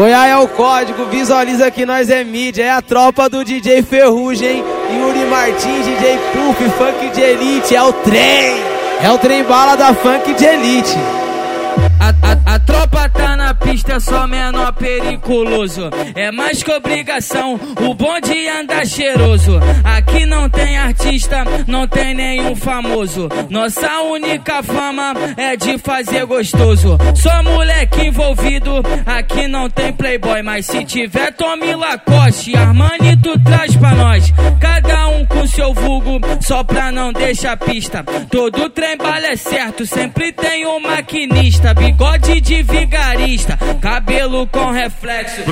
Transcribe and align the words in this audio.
Oi, 0.00 0.14
aí 0.14 0.30
é 0.30 0.36
o 0.38 0.48
código, 0.48 1.04
visualiza 1.10 1.70
que 1.70 1.84
nós 1.84 2.08
é 2.08 2.24
mídia, 2.24 2.64
é 2.64 2.70
a 2.70 2.80
tropa 2.80 3.28
do 3.28 3.44
DJ 3.44 3.82
Ferrugem, 3.82 4.64
Yuri 4.96 5.26
Martins, 5.26 5.84
DJ 5.84 6.18
Puff, 6.32 6.70
funk 6.70 7.10
de 7.10 7.20
elite, 7.20 7.76
é 7.76 7.82
o 7.82 7.92
trem, 7.92 8.56
é 9.02 9.10
o 9.10 9.18
trem 9.18 9.44
bala 9.44 9.76
da 9.76 9.92
funk 9.92 10.32
de 10.32 10.42
elite. 10.42 10.96
A, 12.00 12.08
a, 12.08 12.54
a, 12.54 12.58
tropa 12.60 13.10
tá 13.10 13.29
na 13.50 13.54
pista, 13.54 13.94
é 13.94 14.00
só 14.00 14.28
menor 14.28 14.72
periculoso. 14.74 15.90
É 16.14 16.30
mais 16.30 16.62
que 16.62 16.70
obrigação, 16.70 17.58
o 17.80 17.94
bonde 17.94 18.48
anda 18.48 18.84
cheiroso. 18.84 19.58
Aqui 19.82 20.24
não 20.24 20.48
tem 20.48 20.78
artista, 20.78 21.44
não 21.66 21.86
tem 21.88 22.14
nenhum 22.14 22.54
famoso. 22.54 23.28
Nossa 23.48 24.02
única 24.02 24.62
fama 24.62 25.14
é 25.36 25.56
de 25.56 25.78
fazer 25.78 26.24
gostoso. 26.26 26.96
Só 27.16 27.42
moleque 27.42 28.06
envolvido, 28.06 28.82
aqui 29.04 29.48
não 29.48 29.68
tem 29.68 29.92
playboy. 29.92 30.42
Mas 30.42 30.66
se 30.66 30.84
tiver 30.84 31.32
Tommy 31.32 31.74
Lacoste, 31.74 32.56
Armani, 32.56 33.16
tu 33.20 33.36
traz 33.40 33.74
pra 33.76 33.94
nós. 33.96 34.30
Com 34.30 34.66
seu 35.70 35.74
vulgo, 35.74 36.20
só 36.40 36.62
pra 36.64 36.90
não 36.90 37.12
deixar 37.12 37.56
pista. 37.56 38.04
Todo 38.30 38.68
trem 38.70 38.96
bala 38.96 39.26
é 39.26 39.36
certo, 39.36 39.86
sempre 39.86 40.32
tem 40.32 40.66
um 40.66 40.80
maquinista 40.80 41.74
bigode 41.74 42.40
de 42.40 42.62
vigarista, 42.62 43.58
cabelo 43.80 44.46
com 44.46 44.70
reflexo. 44.70 45.42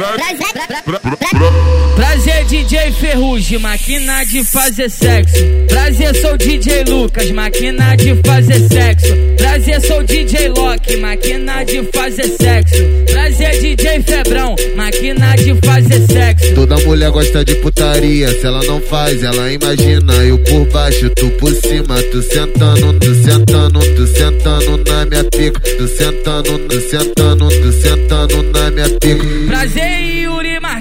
Prazer, 1.97 2.28
DJ 2.59 2.91
Ferrugem, 2.91 3.59
máquina 3.61 4.25
de 4.25 4.43
fazer 4.43 4.91
sexo. 4.91 5.45
Prazer, 5.69 6.15
sou 6.17 6.37
DJ 6.37 6.83
Lucas, 6.89 7.31
máquina 7.31 7.97
de 7.97 8.17
fazer 8.27 8.69
sexo. 8.69 9.15
Prazer, 9.37 9.81
sou 9.81 10.03
DJ 10.03 10.49
Loki, 10.49 10.97
máquina 10.97 11.63
de 11.63 11.85
fazer 11.95 12.29
sexo. 12.37 12.75
Prazer, 13.13 13.61
DJ 13.61 14.03
Febrão, 14.03 14.57
máquina 14.75 15.37
de 15.37 15.55
fazer 15.65 16.05
sexo. 16.11 16.55
Toda 16.57 16.77
mulher 16.79 17.11
gosta 17.13 17.45
de 17.45 17.55
putaria, 17.55 18.29
se 18.29 18.45
ela 18.45 18.63
não 18.65 18.81
faz, 18.81 19.23
ela 19.23 19.53
imagina. 19.53 20.13
Eu 20.15 20.39
por 20.41 20.67
baixo, 20.67 21.09
tu 21.11 21.31
por 21.39 21.53
cima, 21.53 22.03
tu 22.11 22.21
sentando, 22.23 22.93
tu 22.99 23.15
sentando, 23.15 23.79
tu 23.79 24.07
sentando 24.09 24.85
na 24.85 25.07
minha 25.07 25.25
pica, 25.25 25.61
tu 25.61 25.87
sentando 25.87 26.59
tu 26.69 26.81
sentando, 26.81 27.49
tu 27.49 27.73
sentando 27.73 28.43
na 28.53 28.71
minha 28.71 28.89
pica. 29.01 29.25
Prazer 29.47 30.01
Yuri 30.23 30.61
Martins, 30.61 30.78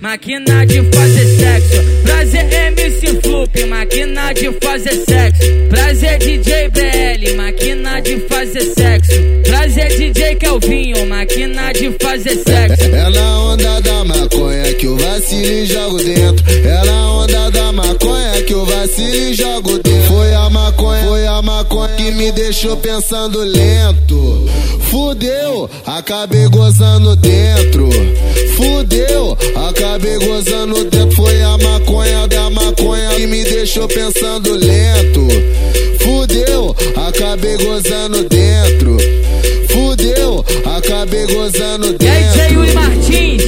máquina 0.00 0.66
de 0.66 0.82
fazer 0.94 1.26
sexo. 1.38 1.82
Prazer 2.02 2.46
MC 2.52 3.20
Flup, 3.22 3.66
máquina 3.66 4.34
de 4.34 4.52
fazer 4.60 5.02
sexo. 5.08 5.42
Prazer 5.70 6.18
DJ 6.18 6.68
BL, 6.68 7.36
máquina 7.36 8.00
de 8.02 8.18
fazer 8.28 8.74
sexo. 8.76 9.12
Prazer 9.44 9.96
DJ 9.96 10.34
Kelvinho, 10.36 11.06
máquina 11.06 11.72
de 11.72 11.90
fazer 12.02 12.36
sexo. 12.36 12.84
Ela 12.94 13.25
vacilo 15.16 15.66
jogo 15.66 15.96
dentro. 15.98 16.44
Ela 16.64 16.92
é 16.92 17.04
onda 17.06 17.50
da 17.50 17.72
maconha 17.72 18.42
que 18.42 18.54
o 18.54 18.64
vacilo 18.66 19.34
jogo 19.34 19.78
dentro. 19.78 20.08
Foi 20.08 20.34
a 20.34 20.50
maconha, 20.50 21.04
foi 21.04 21.26
a 21.26 21.42
maconha 21.42 21.96
que 21.96 22.10
me 22.12 22.30
deixou 22.32 22.76
pensando 22.76 23.40
lento. 23.40 24.46
Fudeu, 24.90 25.70
acabei 25.86 26.46
gozando 26.48 27.16
dentro. 27.16 27.88
Fudeu, 28.56 29.38
acabei 29.68 30.18
gozando 30.18 30.84
dentro. 30.84 31.16
Foi 31.16 31.42
a 31.42 31.56
maconha 31.58 32.28
da 32.28 32.50
maconha 32.50 33.08
que 33.16 33.26
me 33.26 33.42
deixou 33.44 33.88
pensando 33.88 34.52
lento. 34.52 35.26
Fudeu, 36.00 36.76
acabei 37.08 37.56
gozando 37.56 38.22
dentro. 38.28 38.96
Fudeu, 39.68 40.44
acabei 40.76 41.26
gozando 41.26 41.92
dentro. 41.94 42.06
E 42.06 42.40
aí, 42.40 42.74
Martins, 42.74 43.42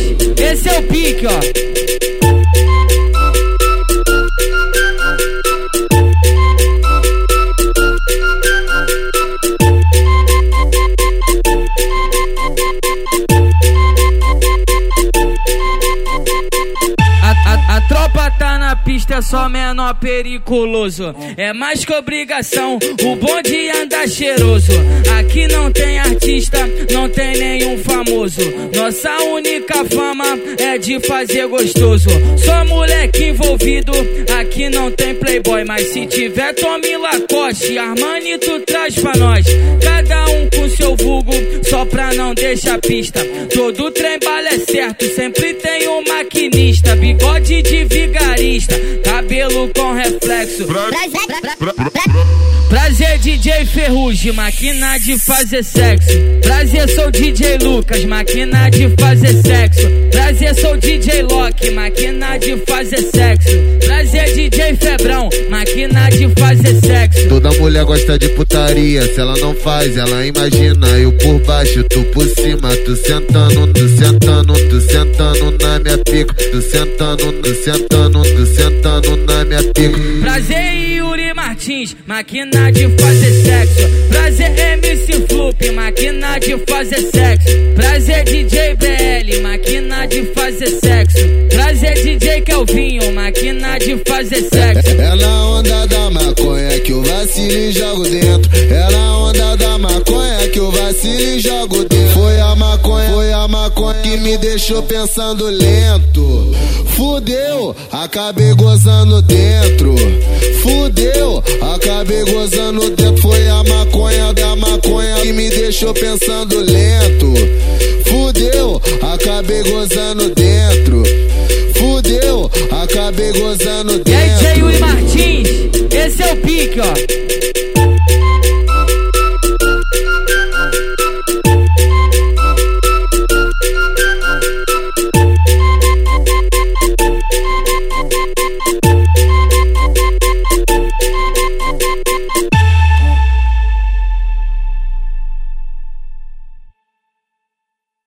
o 0.78 2.47
é 19.18 19.22
só 19.22 19.48
menor 19.48 19.94
periculoso. 19.94 21.12
É 21.36 21.52
mais 21.52 21.84
que 21.84 21.92
obrigação, 21.92 22.78
o 23.02 23.16
bonde 23.16 23.68
anda 23.70 24.06
cheiroso. 24.06 24.70
Aqui 25.18 25.48
não 25.48 25.72
tem 25.72 25.98
artista, 25.98 26.58
não 26.92 27.08
tem 27.08 27.36
nenhum 27.36 27.78
famoso. 27.78 28.40
Nossa 28.76 29.10
única 29.24 29.84
fama 29.86 30.24
é 30.58 30.78
de 30.78 31.00
fazer 31.00 31.48
gostoso. 31.48 32.08
Só 32.36 32.64
moleque 32.66 33.24
envolvido, 33.24 33.92
aqui 34.38 34.70
não 34.70 34.90
tem 34.92 35.14
playboy. 35.16 35.64
Mas 35.64 35.88
se 35.88 36.06
tiver 36.06 36.54
Tommy 36.54 36.96
Lacoste, 36.96 37.76
Armani, 37.76 38.38
tu 38.38 38.60
traz 38.60 38.94
pra 38.94 39.16
nós. 39.16 39.44
Cada 39.82 40.26
um 40.26 40.48
com 40.48 40.68
seu 40.76 40.94
vulgo, 40.94 41.32
só 41.78 41.84
pra 41.84 42.12
não 42.14 42.34
deixar 42.34 42.78
pista. 42.80 43.24
Todo 43.54 43.90
trem 43.92 44.18
bala 44.18 44.48
é 44.48 44.58
certo, 44.58 45.04
sempre 45.14 45.54
tem 45.54 45.88
um 45.88 46.02
maquinista. 46.08 46.96
Bigode 46.96 47.62
de 47.62 47.84
vigarista 47.84 48.74
cabelo 49.04 49.70
com 49.74 49.92
reflexo. 49.92 50.66
Prazer, 52.68 53.18
DJ 53.18 53.64
Ferrugem, 53.66 54.32
máquina 54.32 54.98
de 54.98 55.18
fazer 55.18 55.62
sexo. 55.62 56.10
Prazer, 56.42 56.88
sou 56.90 57.10
DJ 57.12 57.58
Lucas, 57.58 58.04
máquina 58.04 58.68
de 58.70 58.88
fazer 58.98 59.40
sexo. 59.42 60.07
Prazer, 60.10 60.54
sou 60.54 60.76
DJ 60.76 61.22
Loki, 61.22 61.70
máquina 61.70 62.38
de 62.38 62.56
fazer 62.66 63.02
sexo. 63.02 63.50
Prazer, 63.84 64.34
DJ 64.34 64.76
Febrão, 64.76 65.28
máquina 65.50 66.08
de 66.10 66.28
fazer 66.38 66.74
sexo. 66.80 67.28
Toda 67.28 67.50
mulher 67.52 67.84
gosta 67.84 68.18
de 68.18 68.28
putaria, 68.30 69.02
se 69.02 69.20
ela 69.20 69.34
não 69.38 69.54
faz, 69.54 69.96
ela 69.96 70.26
imagina. 70.26 70.86
Eu 70.98 71.12
por 71.12 71.38
baixo, 71.40 71.84
tu 71.84 72.02
por 72.04 72.26
cima, 72.28 72.74
tu 72.84 72.96
sentando, 72.96 73.66
tu 73.72 73.88
sentando, 73.88 74.52
tu 74.68 74.80
sentando 74.80 75.58
na 75.62 75.78
minha 75.78 75.98
pica, 75.98 76.34
tu 76.34 76.60
sentando, 76.62 77.32
tu 77.42 77.54
sentando, 77.54 78.22
tu 78.22 78.46
sentando 78.46 79.16
na 79.16 79.44
minha 79.44 79.62
pica. 79.72 79.98
Prazer, 80.20 80.74
Yuri 80.96 81.34
Martins, 81.34 81.96
máquina 82.06 82.70
de 82.72 82.88
fazer 83.00 83.32
sexo. 83.32 83.88
Prazer, 84.08 84.58
MC 84.58 85.26
Flup, 85.28 85.70
máquina 85.72 86.38
de 86.38 86.56
fazer 86.66 87.00
sexo. 87.00 87.48
Prazer, 87.74 88.24
DJ 88.24 88.74
BL, 88.76 89.42
máquina 89.42 89.97
de 90.06 90.24
fazer 90.34 90.68
sexo. 90.80 91.18
Prazer, 91.50 91.94
DJ 91.94 92.40
Kelvinho, 92.42 93.12
máquina 93.12 93.78
de 93.78 93.96
fazer 94.06 94.48
sexo. 94.48 94.90
Ela 95.00 95.22
é 95.22 95.26
onda 95.26 95.86
da 95.86 96.10
maconha 96.10 96.80
que 96.80 96.92
o 96.92 97.02
vacilo 97.02 97.72
jogo 97.72 98.02
dentro. 98.04 98.50
É 98.70 98.96
onda 99.28 99.56
da 99.56 99.78
maconha 99.78 100.48
que 100.48 100.60
o 100.60 100.70
vacilo 100.70 101.40
jogo 101.40 101.84
dentro. 101.84 102.12
Foi 102.14 102.40
a 102.40 102.54
maconha, 102.54 103.10
foi 103.10 103.32
a 103.32 103.48
maconha 103.48 104.00
que 104.02 104.16
me 104.18 104.36
deixou 104.38 104.82
pensando 104.82 105.46
lento. 105.46 106.54
Fudeu, 106.96 107.76
acabei 107.92 108.54
gozando 108.54 109.22
dentro. 109.22 109.94
Fudeu, 110.62 111.42
acabei 111.74 112.24
gozando 112.24 112.90
dentro. 112.90 113.22
Foi 113.22 113.48
a 113.48 113.62
maconha 113.64 114.32
da 114.32 114.56
maconha 114.56 115.14
que 115.22 115.32
me 115.32 115.48
deixou 115.50 115.94
pensando 115.94 116.60
lento. 116.60 117.34
Acabei 119.58 119.72
gozando 119.72 120.34
dentro. 120.34 121.02
Fudeu, 121.74 122.50
acabei 122.70 123.32
gozando 123.32 123.98
dentro. 123.98 124.12
E 124.12 124.46
aí, 124.46 124.58
Yuri 124.60 124.78
Martins, 124.78 125.48
esse 125.90 126.22
é 126.22 126.32
o 126.32 126.36
pique, 126.36 126.78
ó. 126.80 127.47